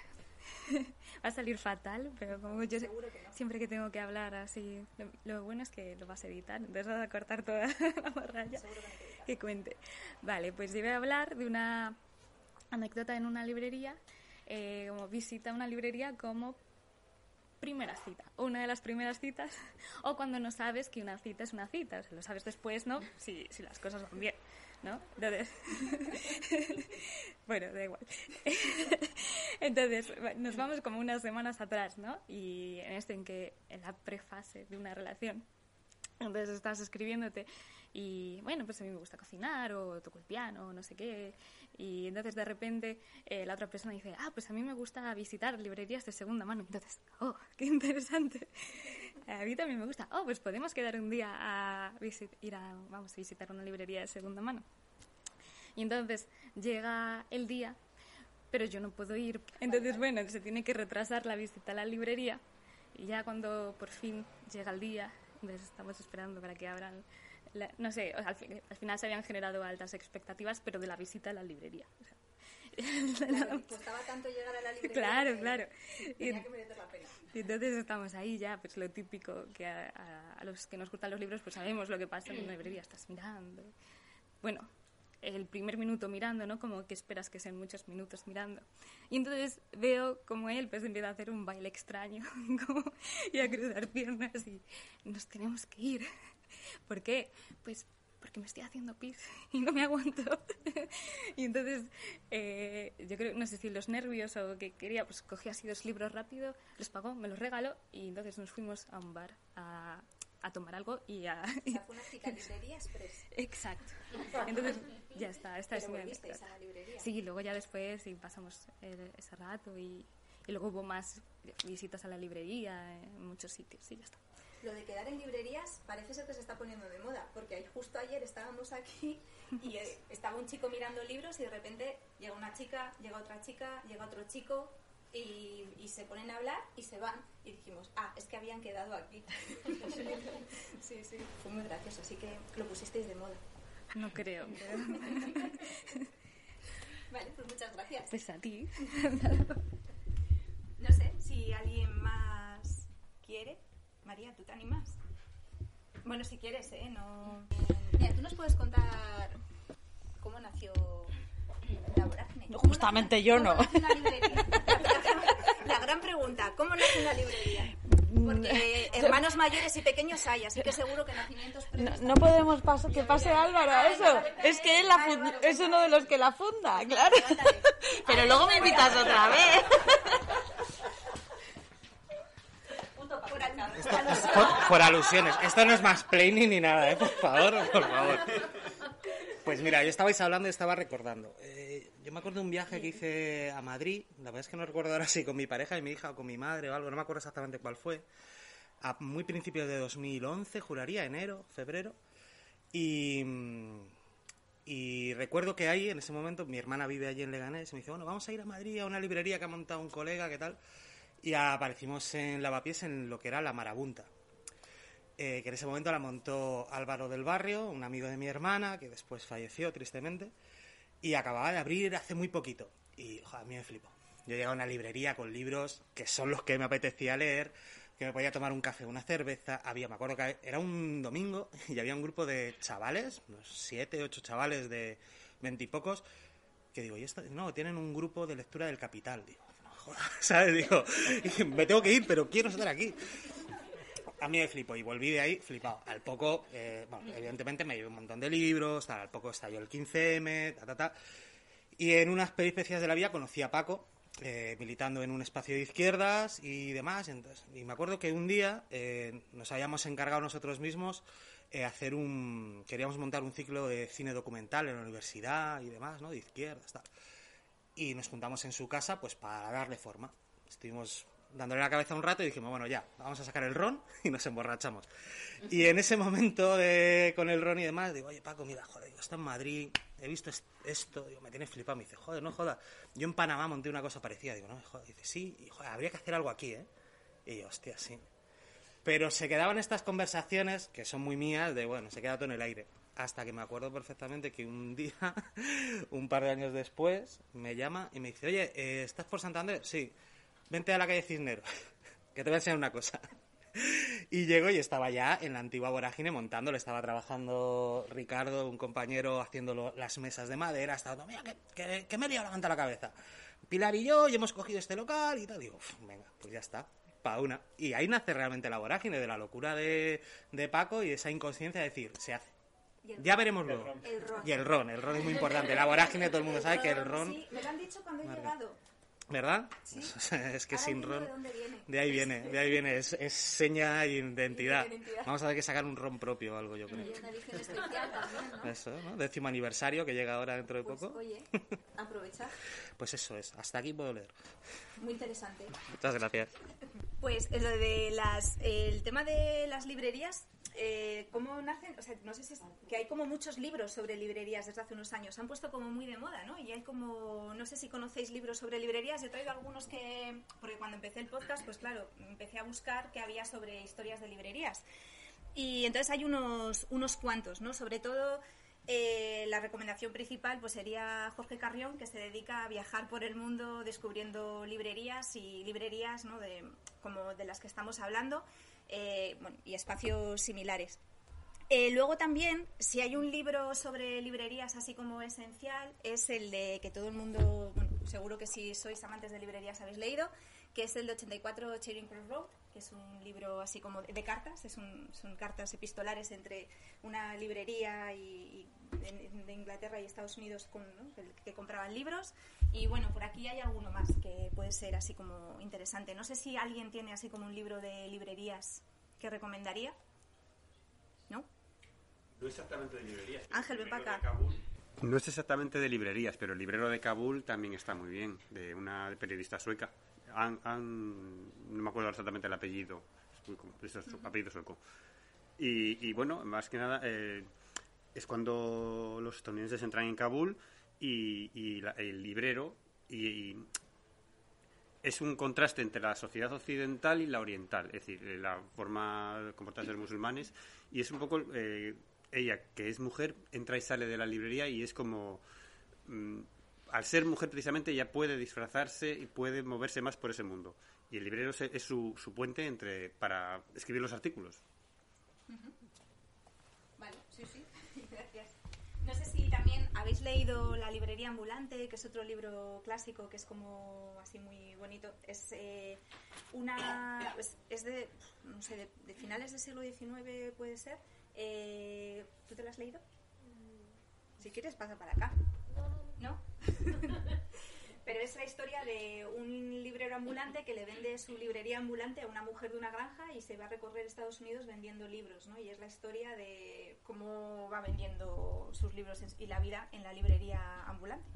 [1.24, 3.32] va a salir fatal, pero como yo que no.
[3.32, 6.60] siempre que tengo que hablar así, lo, lo bueno es que lo vas a editar,
[6.60, 7.66] entonces vas a cortar toda
[8.02, 9.76] la morralla Seguro que que cuente.
[10.22, 11.94] Vale, pues yo voy a hablar de una
[12.70, 13.94] anécdota en una librería,
[14.46, 16.54] eh, como visita a una librería como
[17.60, 19.50] primera cita, una de las primeras citas,
[20.02, 22.86] o cuando no sabes que una cita es una cita, o sea, lo sabes después,
[22.86, 23.00] ¿no?
[23.18, 24.34] Si, si las cosas van bien,
[24.82, 25.00] ¿no?
[25.16, 25.50] Entonces,
[27.46, 28.06] bueno, da igual.
[29.60, 32.18] Entonces, nos vamos como unas semanas atrás, ¿no?
[32.28, 35.44] Y en esto en que, en la prefase de una relación,
[36.20, 37.46] entonces estás escribiéndote
[37.92, 40.94] y bueno, pues a mí me gusta cocinar o toco el piano o no sé
[40.94, 41.34] qué.
[41.76, 45.12] Y entonces de repente eh, la otra persona dice, ah, pues a mí me gusta
[45.14, 46.62] visitar librerías de segunda mano.
[46.62, 48.48] Entonces, oh, qué interesante.
[49.28, 50.08] A mí también me gusta.
[50.10, 54.00] Oh, pues podemos quedar un día a visit ir a, vamos a visitar una librería
[54.00, 54.62] de segunda mano.
[55.76, 56.26] Y entonces
[56.60, 57.76] llega el día,
[58.50, 59.40] pero yo no puedo ir.
[59.60, 62.40] Entonces, bueno, se tiene que retrasar la visita a la librería.
[62.94, 65.12] Y ya cuando por fin llega el día,
[65.42, 67.04] entonces estamos esperando para que abran.
[67.54, 70.96] la- no sé, al, fin- al final se habían generado altas expectativas, pero de la
[70.96, 71.86] visita a la librería.
[72.00, 72.16] o sea.
[73.18, 74.94] Claro, costaba tanto llegar a la librería.
[74.94, 75.66] Claro, que claro.
[75.98, 77.08] Y- Tenía que merecer la pena.
[77.34, 80.90] y entonces estamos ahí ya, pues lo típico que a, a- a los que nos
[80.90, 83.62] gustan los libros, pues sabemos lo que pasa en una librería, estás mirando.
[84.42, 84.68] Bueno,
[85.20, 86.60] el primer minuto mirando, ¿no?
[86.60, 88.62] Como que esperas que sean muchos minutos mirando.
[89.10, 92.24] Y entonces veo como él pues empieza a hacer un baile extraño
[92.66, 92.84] como,
[93.32, 94.62] y a cruzar piernas y
[95.04, 96.06] nos tenemos que ir.
[96.86, 97.32] ¿Por qué?
[97.64, 97.84] Pues
[98.20, 99.18] porque me estoy haciendo pis
[99.52, 100.22] y no me aguanto.
[101.36, 101.84] y entonces,
[102.30, 105.84] eh, yo creo, no sé si los nervios o que quería, pues cogí así dos
[105.84, 110.02] libros rápido, los pagó, me los regaló y entonces nos fuimos a un bar a,
[110.42, 111.42] a tomar algo y a...
[111.66, 112.02] O sea, fue una
[112.36, 113.24] librería express.
[113.36, 113.92] Exacto.
[114.46, 114.76] Entonces,
[115.16, 117.00] ya está, esta es mi a la librería.
[117.00, 120.06] Sí, luego ya después sí, pasamos el- ese rato y,
[120.46, 121.20] y luego hubo más
[121.66, 124.18] visitas a la librería en muchos sitios y ya está.
[124.62, 127.98] Lo de quedar en librerías parece ser que se está poniendo de moda, porque justo
[127.98, 129.20] ayer estábamos aquí
[129.62, 133.40] y eh, estaba un chico mirando libros y de repente llega una chica, llega otra
[133.40, 134.68] chica, llega otro chico
[135.12, 137.14] y, y se ponen a hablar y se van.
[137.44, 139.24] Y dijimos, ah, es que habían quedado aquí.
[140.80, 143.36] sí, sí, fue muy gracioso, así que lo pusisteis de moda.
[143.94, 144.46] No creo.
[147.10, 148.10] Vale, pues muchas gracias.
[148.10, 148.68] Pues a ti.
[150.78, 152.17] No sé si alguien más.
[154.08, 154.88] María, ¿tú te animas?
[156.06, 156.88] Bueno, si quieres, ¿eh?
[156.88, 157.42] No...
[157.98, 159.28] Mira, ¿tú nos puedes contar
[160.22, 160.72] cómo nació
[161.94, 162.46] la vorágine?
[162.46, 163.54] ¿Cómo Justamente yo no.
[165.66, 167.76] La gran pregunta, ¿cómo nace una librería?
[168.24, 172.90] Porque hermanos mayores y pequeños hay, así que seguro que nacimientos No, no podemos pasar
[172.90, 174.22] que pase Álvaro a eso.
[174.42, 177.14] Es que él la vale, es uno de los que la funda, claro.
[178.06, 179.62] Pero luego me invitas otra vez.
[183.30, 184.27] Por al- Esto-
[184.68, 185.34] por, alusiones.
[185.42, 186.96] Esto no es más planning ni nada, ¿eh?
[186.96, 188.18] Por favor, por favor.
[189.44, 191.34] Pues mira, yo estabais hablando y estaba recordando.
[191.40, 194.04] Eh, yo me acuerdo de un viaje que hice a Madrid.
[194.18, 196.14] La verdad es que no recuerdo ahora si con mi pareja y mi hija o
[196.14, 196.90] con mi madre o algo.
[196.90, 198.02] No me acuerdo exactamente cuál fue.
[198.82, 201.94] A muy principios de 2011, juraría, enero, febrero.
[202.72, 203.24] Y,
[204.66, 207.72] y recuerdo que ahí, en ese momento, mi hermana vive allí en Leganés.
[207.72, 209.80] Y me dice, bueno, vamos a ir a Madrid a una librería que ha montado
[209.80, 210.58] un colega, ¿qué tal?
[211.22, 214.04] Y aparecimos en Lavapiés en lo que era la Marabunta
[215.18, 218.78] eh, que en ese momento la montó Álvaro del Barrio, un amigo de mi hermana,
[218.78, 220.30] que después falleció tristemente,
[221.02, 222.70] y acababa de abrir hace muy poquito.
[222.96, 223.90] Y joder, a mí me flipó.
[224.26, 227.52] Yo llegué a una librería con libros que son los que me apetecía leer,
[227.98, 229.60] que me podía tomar un café, una cerveza.
[229.64, 234.02] Había, me acuerdo que era un domingo y había un grupo de chavales, unos siete,
[234.04, 234.98] ocho chavales de
[235.40, 236.04] veintipocos,
[236.72, 237.22] que digo, ¿y esto?
[237.30, 239.26] No, tienen un grupo de lectura del Capital.
[239.26, 240.54] Digo, no jodas, ¿sabes?
[240.54, 240.84] Digo,
[241.46, 242.94] me tengo que ir, pero quiero estar aquí.
[244.20, 245.82] A mí me flipo y volví de ahí flipado.
[245.86, 249.58] Al poco, eh, bueno, evidentemente me llevé un montón de libros, tal, al poco estalló
[249.58, 250.94] el 15M, ta, ta, ta.
[251.78, 253.86] Y en unas peripecias de la vida conocí a Paco,
[254.20, 257.08] eh, militando en un espacio de izquierdas y demás.
[257.08, 261.04] Entonces, y me acuerdo que un día eh, nos habíamos encargado nosotros mismos
[261.52, 262.64] eh, hacer un...
[262.66, 266.10] Queríamos montar un ciclo de cine documental en la universidad y demás, ¿no?
[266.10, 266.82] De izquierdas, tal.
[267.76, 270.12] Y nos juntamos en su casa, pues, para darle forma.
[270.48, 273.82] Estuvimos dándole la cabeza un rato y dijimos, bueno, ya, vamos a sacar el ron
[274.04, 274.84] y nos emborrachamos.
[275.50, 276.52] Y en ese momento
[277.16, 279.68] con el ron y demás, digo, oye, Paco, mira, joder, yo estoy en Madrid,
[280.00, 281.76] he visto es- esto, digo, me tiene flipado.
[281.76, 282.58] Me dice, joder, no jodas.
[282.94, 284.34] Yo en Panamá monté una cosa parecida.
[284.34, 284.86] Digo, no, joder.
[284.86, 286.66] Dice, sí, habría que hacer algo aquí, ¿eh?
[287.26, 287.98] Y yo, hostia, sí.
[288.82, 292.32] Pero se quedaban estas conversaciones, que son muy mías, de, bueno, se queda todo en
[292.32, 292.66] el aire.
[292.96, 294.92] Hasta que me acuerdo perfectamente que un día,
[295.90, 299.64] un par de años después, me llama y me dice, oye, eh, ¿estás por Santander?
[299.64, 299.92] Sí.
[300.50, 301.42] Vente a la calle Cisnero,
[302.14, 303.00] que te voy a enseñar una cosa.
[304.10, 308.56] Y llego y estaba ya en la antigua vorágine montando, le estaba trabajando Ricardo, un
[308.56, 312.24] compañero, haciendo lo- las mesas de madera, estaba, mira, que, que, que me he liado
[312.26, 312.92] la manta a la cabeza.
[313.48, 315.40] Pilar y yo, y hemos cogido este local y tal.
[315.40, 316.68] Digo, "Uf, venga, pues ya está,
[317.02, 317.40] pa' una.
[317.56, 321.60] Y ahí nace realmente la vorágine de la locura de, de Paco y esa inconsciencia
[321.60, 322.30] de decir, se hace.
[322.98, 323.74] Ya veremos luego.
[323.84, 324.22] El ron.
[324.26, 325.54] Y el ron, el ron es muy importante.
[325.54, 328.02] La vorágine, todo el mundo sabe que el ron, Sí, me lo han dicho cuando
[328.02, 328.22] he Marga.
[328.34, 328.56] llegado.
[329.08, 329.48] ¿Verdad?
[329.64, 329.80] Sí.
[330.34, 331.04] Es que Ahora sin ron...
[331.04, 331.58] de dónde viene.
[331.66, 334.66] De ahí viene, de ahí viene, es, es seña y identidad.
[334.66, 335.06] Identidad.
[335.06, 336.80] Vamos a tener que sacar un ron propio o algo, yo creo.
[336.86, 338.50] Y una especial también, ¿no?
[338.50, 338.96] Eso, ¿no?
[338.96, 340.98] Décimo aniversario que llega ahora dentro de Pues, poco.
[340.98, 341.22] oye,
[341.76, 342.28] aprovecha.
[342.76, 344.08] Pues eso es, hasta aquí puedo leer.
[344.82, 345.44] Muy interesante.
[345.70, 346.28] Muchas gracias.
[347.00, 351.78] Pues eh, lo de las, el tema de las librerías, eh, ¿cómo nacen?
[351.78, 354.74] O sea, no sé si es que hay como muchos libros sobre librerías desde hace
[354.74, 355.14] unos años.
[355.14, 356.36] Se han puesto como muy de moda, ¿no?
[356.38, 359.00] Y hay como, no sé si conocéis libros sobre librerías.
[359.04, 362.98] He traído algunos que, porque cuando empecé el podcast, pues claro, empecé a buscar qué
[362.98, 364.64] había sobre historias de librerías.
[365.36, 367.54] Y entonces hay unos, unos cuantos, ¿no?
[367.54, 368.20] Sobre todo
[368.68, 373.16] eh, la recomendación principal pues sería Jorge Carrión, que se dedica a viajar por el
[373.16, 376.18] mundo descubriendo librerías y librerías, ¿no?
[376.20, 376.44] De,
[376.82, 378.22] como de las que estamos hablando,
[378.68, 380.78] eh, y espacios similares.
[381.50, 386.58] Eh, luego también, si hay un libro sobre librerías así como esencial, es el de
[386.60, 387.54] que todo el mundo,
[387.86, 390.10] seguro que si sois amantes de librerías habéis leído,
[390.54, 394.04] que es el de 84 Charing Cross Road, que es un libro así como de,
[394.04, 396.48] cartas, es un- son cartas epistolares entre
[396.82, 400.94] una librería y de, de Inglaterra y Estados Unidos con, ¿no?
[400.94, 402.14] que, que compraban libros.
[402.52, 405.94] Y bueno, por aquí hay alguno más que puede ser así como interesante.
[405.94, 408.62] No sé si alguien tiene así como un libro de librerías
[409.00, 409.72] que recomendaría.
[411.08, 411.24] ¿No?
[412.20, 413.28] No exactamente de librerías.
[413.32, 414.12] Ángel, ven para acá.
[414.82, 418.54] No es exactamente de librerías, pero el librero de Kabul también está muy bien, de
[418.54, 419.70] una periodista sueca.
[420.14, 422.82] Han, han- no me acuerdo exactamente el apellido,
[423.22, 424.56] es muy es su apellido sueco.
[425.38, 427.24] Y, y bueno, más que nada, eh,
[427.94, 430.36] es cuando los estadounidenses entran en Kabul
[430.80, 432.56] y, el librero
[432.88, 433.36] y,
[434.82, 439.20] es un contraste entre la sociedad occidental y la oriental, es decir, eh, la forma
[439.20, 440.32] de comportarse los musulmanes
[440.70, 441.74] y es un poco eh,
[442.12, 445.20] ella que es mujer entra y sale de la librería y es como
[445.88, 446.20] mm,
[446.70, 450.54] al ser mujer precisamente ella puede disfrazarse y puede moverse más por ese mundo
[450.90, 454.40] y el librero es, su, puente entre para escribir los artículos
[457.18, 457.44] sí, sí.
[457.90, 458.36] Gracias.
[458.86, 463.16] No sé si también habéis leído La librería ambulante, que es otro libro clásico que
[463.16, 464.92] es como así muy bonito.
[465.04, 465.78] Es eh,
[466.32, 467.12] una.
[467.14, 467.88] pues, es de.
[468.24, 470.78] No sé, de, de finales del siglo XIX puede ser.
[471.14, 472.80] Eh, ¿Tú te lo has leído?
[474.18, 475.12] Si quieres, pasa para acá.
[476.00, 476.20] ¿No?
[477.88, 482.06] Pero es la historia de un librero ambulante que le vende su librería ambulante a
[482.06, 485.40] una mujer de una granja y se va a recorrer Estados Unidos vendiendo libros, ¿no?
[485.40, 489.94] Y es la historia de cómo va vendiendo sus libros y la vida en la
[489.94, 491.08] librería ambulante.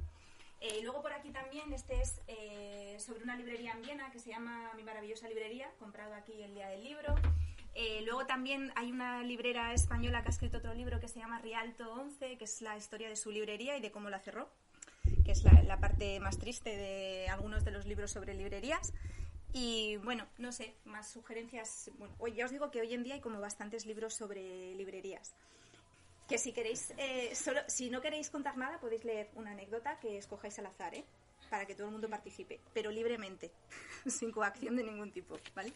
[0.63, 4.19] Eh, y luego por aquí también, este es eh, sobre una librería en Viena que
[4.19, 7.15] se llama Mi Maravillosa Librería, comprado aquí el día del libro.
[7.75, 11.39] Eh, luego también hay una librera española que ha escrito otro libro que se llama
[11.39, 14.51] Rialto 11, que es la historia de su librería y de cómo la cerró
[15.25, 18.93] que es la, parte más triste de algunos de los libros sobre librerías.
[19.53, 21.91] Y bueno, no sé, más sugerencias.
[21.99, 25.35] Bueno, hoy ya os digo que hoy en día hay como bastantes libros sobre librerías.
[26.29, 30.17] Que si queréis, eh, solo, si no queréis contar nada, podéis leer una anécdota que
[30.17, 31.05] escojáis al azar, ¿eh?
[31.51, 33.51] Para que todo el mundo participe, pero libremente,
[34.07, 35.73] sin coacción de ningún tipo, ¿vale?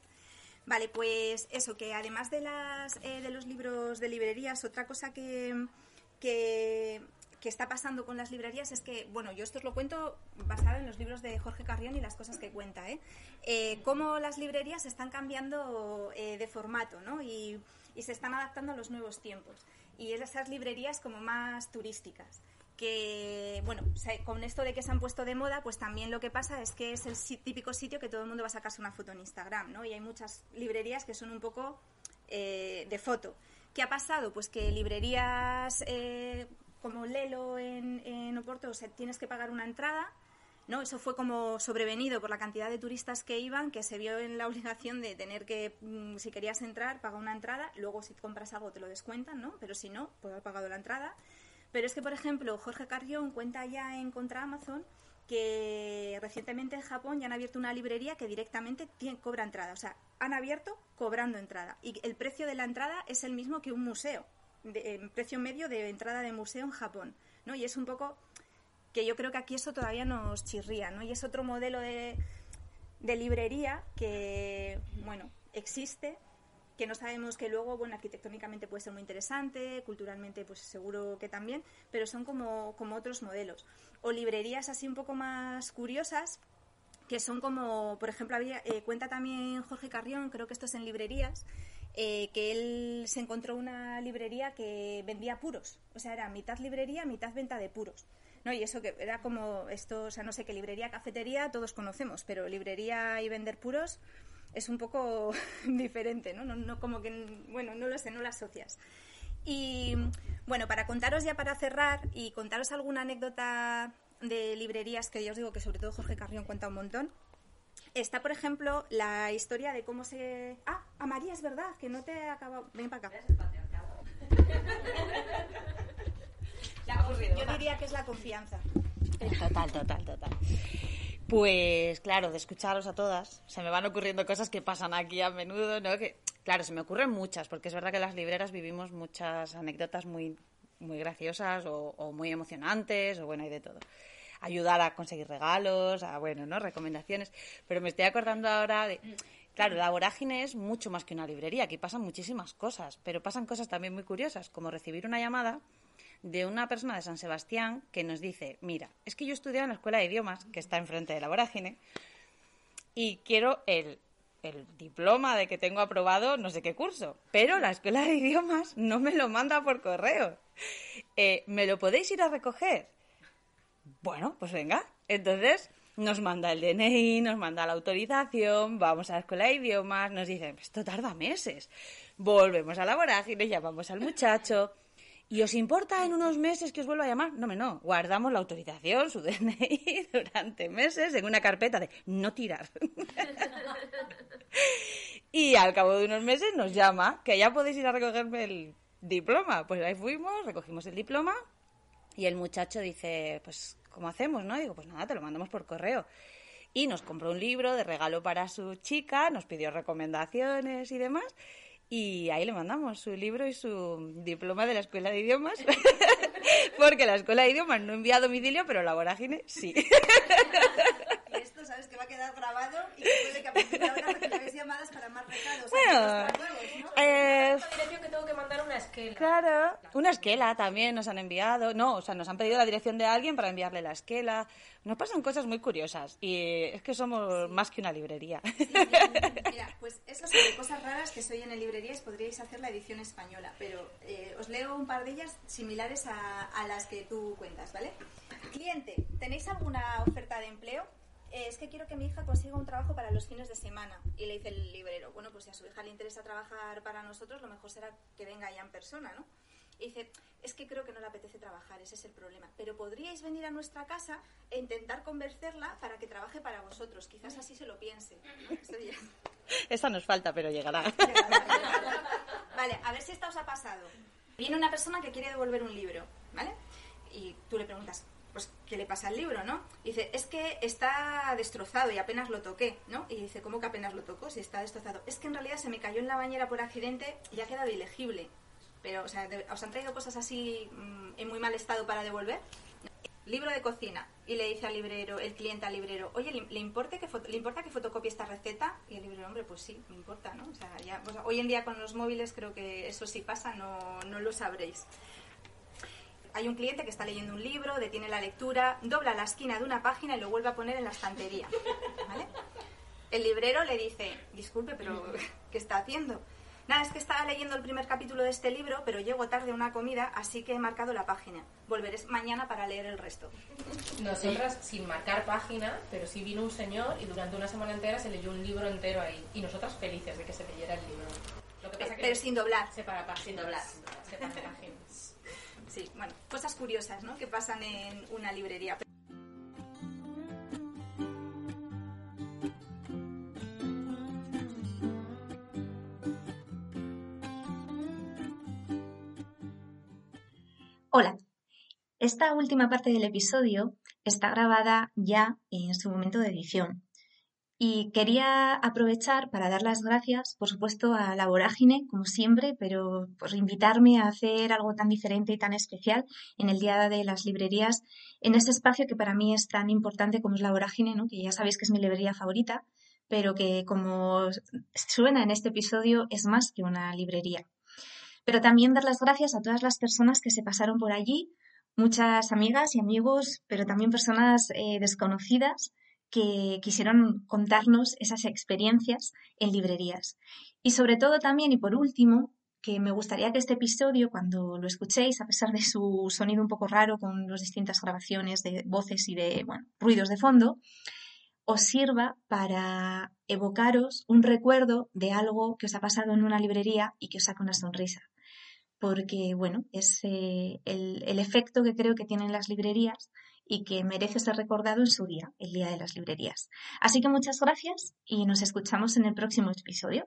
[0.66, 5.12] Vale, pues eso, que además de, las, eh, de los libros de librerías, otra cosa
[5.12, 5.54] que,
[6.18, 7.00] que,
[7.40, 10.78] que está pasando con las librerías es que, bueno, yo esto os lo cuento basado
[10.78, 12.98] en los libros de Jorge Carrión y las cosas que cuenta, ¿eh?
[13.44, 17.22] eh cómo las librerías están cambiando eh, de formato, ¿no?
[17.22, 17.60] Y,
[17.98, 19.64] se están adaptando a los nuevos tiempos.
[19.96, 22.42] Y esas librerías como más turísticas
[22.76, 23.82] que, bueno,
[24.24, 26.72] con esto de que se han puesto de moda, pues también lo que pasa es
[26.72, 29.20] que es el típico sitio que todo el mundo va a sacarse una foto en
[29.20, 29.86] Instagram, ¿no?
[29.86, 31.80] Y hay muchas librerías que son un poco
[32.28, 33.34] eh, de foto.
[33.72, 34.32] ¿Qué ha pasado?
[34.32, 36.46] Pues que librerías eh,
[36.86, 40.12] como Lelo en, Oporto, o sea, tienes que pagar una entrada,
[40.68, 40.82] ¿no?
[40.82, 44.38] Eso fue como sobrevenido por la cantidad de turistas que iban, que se vio en
[44.38, 48.54] la obligación de tener que, mm, si querías entrar, pagar una entrada, luego si compras
[48.54, 49.56] algo te lo descuentan, ¿no?
[49.58, 51.16] Pero si no, puedes haber pagado la entrada.
[51.72, 54.84] Pero es que, por ejemplo, Jorge Carrión cuenta ya en Contra Amazon
[55.26, 58.88] que recientemente en Japón ya han abierto una librería que directamente
[59.20, 59.72] cobra entrada.
[59.72, 61.78] O sea, han abierto cobrando entrada.
[61.82, 64.24] Y el precio de la entrada es el mismo que un museo.
[64.72, 67.14] De, precio medio de entrada de museo en Japón.
[67.44, 67.54] ¿no?
[67.54, 68.16] Y es un poco
[68.92, 70.90] que yo creo que aquí eso todavía nos chirría.
[70.90, 71.02] ¿no?
[71.02, 72.16] Y es otro modelo de,
[73.00, 76.18] de librería que, bueno, existe,
[76.76, 81.28] que no sabemos que luego, bueno, arquitectónicamente puede ser muy interesante, culturalmente pues seguro que
[81.28, 83.64] también, pero son como, como otros modelos.
[84.02, 86.38] O librerías así un poco más curiosas,
[87.08, 90.74] que son como, por ejemplo, había, eh, cuenta también Jorge Carrión, creo que esto es
[90.74, 91.46] en librerías,
[91.96, 97.04] eh, que él se encontró una librería que vendía puros, o sea, era mitad librería,
[97.04, 98.06] mitad venta de puros.
[98.44, 98.52] ¿no?
[98.52, 102.22] Y eso que era como esto, o sea, no sé qué librería, cafetería, todos conocemos,
[102.22, 103.98] pero librería y vender puros,
[104.54, 105.32] es un poco
[105.66, 106.44] diferente, ¿no?
[106.44, 106.54] ¿no?
[106.54, 107.10] No, como que,
[107.48, 108.78] bueno, no lo sé, no lo asocias.
[109.44, 109.96] Y
[110.46, 115.36] bueno, para contaros ya para cerrar y contaros alguna anécdota de librerías que yo os
[115.36, 117.10] digo que sobre todo Jorge Carrión cuenta un montón.
[117.94, 120.56] Está, por ejemplo, la historia de cómo se...
[120.66, 122.68] Ah, a María, es verdad, que no te he acabado...
[122.74, 123.20] Ven para acá.
[127.36, 128.58] Yo diría que es la confianza.
[129.38, 130.30] Total, total, total.
[131.28, 135.30] Pues claro, de escucharos a todas, se me van ocurriendo cosas que pasan aquí a
[135.30, 135.98] menudo, ¿no?
[135.98, 140.06] Que, claro, se me ocurren muchas, porque es verdad que las libreras vivimos muchas anécdotas
[140.06, 140.36] muy,
[140.78, 143.78] muy graciosas o, muy emocionantes, o bueno, hay de todo.
[144.40, 146.60] Ayudar a conseguir regalos, a, bueno, ¿no?
[146.60, 147.32] Recomendaciones.
[147.66, 149.00] Pero me estoy acordando ahora de...
[149.56, 153.46] Claro, la vorágine es mucho más que una librería, aquí pasan muchísimas cosas, pero pasan
[153.46, 155.60] cosas también muy curiosas, como recibir una llamada
[156.22, 159.70] de una persona de San Sebastián que nos dice, mira, es que yo estudiado en
[159.70, 161.78] la escuela de idiomas, que está enfrente de la vorágine,
[162.94, 163.98] y quiero el,
[164.42, 168.76] el diploma de que tengo aprobado no sé qué curso, pero la escuela de idiomas
[168.76, 170.36] no me lo manda por correo.
[171.16, 172.88] Eh, ¿Me lo podéis ir a recoger?
[174.02, 174.84] Bueno, pues venga.
[175.08, 180.12] Entonces nos manda el DNI, nos manda la autorización, vamos a la escuela de idiomas,
[180.12, 181.68] nos dicen, esto tarda meses.
[182.16, 184.72] Volvemos a la vorágine, llamamos al muchacho,
[185.28, 187.32] ¿Y os importa en unos meses que os vuelva a llamar?
[187.32, 192.70] No, no, guardamos la autorización, su DNI, durante meses en una carpeta de no tirar.
[195.32, 198.74] y al cabo de unos meses nos llama, que ya podéis ir a recogerme el
[199.00, 199.66] diploma.
[199.66, 201.34] Pues ahí fuimos, recogimos el diploma
[202.16, 204.44] y el muchacho dice, pues, ¿cómo hacemos?
[204.44, 204.58] no?
[204.58, 206.04] digo, pues nada, te lo mandamos por correo.
[206.74, 211.24] Y nos compró un libro de regalo para su chica, nos pidió recomendaciones y demás.
[211.88, 215.64] Y ahí le mandamos su libro y su diploma de la Escuela de Idiomas,
[216.78, 219.72] porque la Escuela de Idiomas no envía a domicilio, pero la vorágine sí.
[222.34, 225.70] grabado y que puede que a partir de ahora recibáis llamadas para más regalos.
[225.70, 226.26] Bueno,
[226.96, 229.14] eh, dirección que tengo que mandar una esquela.
[229.14, 231.74] Claro, una esquela también nos han enviado.
[231.74, 234.46] No, o sea, nos han pedido la dirección de alguien para enviarle la esquela.
[234.84, 238.40] Nos pasan cosas muy curiosas y es que somos más que una librería.
[239.50, 243.00] Mira, pues eso sobre cosas raras que soy en el librerías podríais hacer la edición
[243.00, 247.34] española, pero eh, os leo un par de ellas similares a, a las que tú
[247.36, 247.92] cuentas, ¿vale?
[248.52, 250.84] Cliente, ¿tenéis alguna oferta de empleo?
[251.36, 254.00] Eh, es que quiero que mi hija consiga un trabajo para los fines de semana.
[254.16, 257.02] Y le dice el librero, bueno, pues si a su hija le interesa trabajar para
[257.02, 259.26] nosotros, lo mejor será que venga ya en persona, ¿no?
[259.78, 260.10] Y dice,
[260.42, 262.48] es que creo que no le apetece trabajar, ese es el problema.
[262.56, 267.06] Pero podríais venir a nuestra casa e intentar convencerla para que trabaje para vosotros.
[267.06, 268.16] Quizás así se lo piense.
[269.68, 270.84] Esa nos falta, pero llegará.
[272.56, 273.86] vale, a ver si esta os ha pasado.
[274.38, 276.02] Viene una persona que quiere devolver un libro,
[276.32, 276.54] ¿vale?
[277.12, 278.06] Y tú le preguntas,
[278.36, 279.62] pues, ¿qué le pasa al libro, no?
[279.82, 283.06] Y dice, es que está destrozado y apenas lo toqué, ¿no?
[283.08, 285.00] Y dice, ¿cómo que apenas lo tocó si está destrozado?
[285.06, 287.70] Es que en realidad se me cayó en la bañera por accidente y ha quedado
[287.70, 288.28] ilegible.
[288.82, 292.38] Pero, o sea, ¿os han traído cosas así mm, en muy mal estado para devolver?
[293.24, 294.06] libro de cocina.
[294.26, 297.62] Y le dice al librero, el cliente al librero, oye, ¿le, importa que ¿le importa
[297.62, 298.78] que fotocopie esta receta?
[298.90, 300.44] Y el librero, hombre, pues sí, me importa, ¿no?
[300.44, 304.00] O sea, ya, hoy en día con los móviles creo que eso sí pasa, no,
[304.02, 304.86] no lo sabréis.
[306.36, 309.64] Hay un cliente que está leyendo un libro, detiene la lectura, dobla la esquina de
[309.64, 311.48] una página y lo vuelve a poner en la estantería.
[312.08, 312.26] ¿vale?
[313.10, 315.02] El librero le dice, disculpe, pero
[315.50, 316.20] ¿qué está haciendo?
[316.68, 319.54] Nada, es que estaba leyendo el primer capítulo de este libro, pero llego tarde a
[319.54, 321.42] una comida, así que he marcado la página.
[321.68, 323.30] Volveré mañana para leer el resto.
[324.02, 328.10] Nosotras, sin marcar página, pero sí vino un señor y durante una semana entera se
[328.10, 329.24] leyó un libro entero ahí.
[329.32, 331.06] Y nosotras felices de que se leyera el libro.
[331.62, 332.70] Lo que pasa que Pero sin doblar.
[332.74, 333.24] se para páginas.
[333.24, 333.62] Sin doblar.
[334.10, 334.85] Se para páginas.
[335.76, 337.18] Sí, bueno, cosas curiosas, ¿no?
[337.18, 338.78] Que pasan en una librería.
[350.88, 351.18] Hola.
[351.98, 356.85] Esta última parte del episodio está grabada ya en su momento de edición.
[357.58, 363.08] Y quería aprovechar para dar las gracias, por supuesto, a la vorágine, como siempre, pero
[363.18, 366.04] por invitarme a hacer algo tan diferente y tan especial
[366.36, 367.82] en el Día de las Librerías,
[368.20, 371.08] en ese espacio que para mí es tan importante como es la vorágine, ¿no?
[371.08, 372.62] que ya sabéis que es mi librería favorita,
[373.08, 374.28] pero que como
[374.74, 377.46] suena en este episodio es más que una librería.
[378.26, 381.32] Pero también dar las gracias a todas las personas que se pasaron por allí,
[381.74, 385.72] muchas amigas y amigos, pero también personas eh, desconocidas
[386.10, 390.18] que quisieron contarnos esas experiencias en librerías.
[390.62, 392.32] Y sobre todo también, y por último,
[392.66, 396.48] que me gustaría que este episodio, cuando lo escuchéis, a pesar de su sonido un
[396.48, 400.58] poco raro con las distintas grabaciones de voces y de bueno, ruidos de fondo,
[401.44, 406.94] os sirva para evocaros un recuerdo de algo que os ha pasado en una librería
[406.98, 408.00] y que os saca una sonrisa.
[408.80, 413.10] Porque, bueno, es eh, el, el efecto que creo que tienen las librerías
[413.46, 416.48] y que merece ser recordado en su día, el Día de las Librerías.
[416.80, 420.06] Así que muchas gracias y nos escuchamos en el próximo episodio.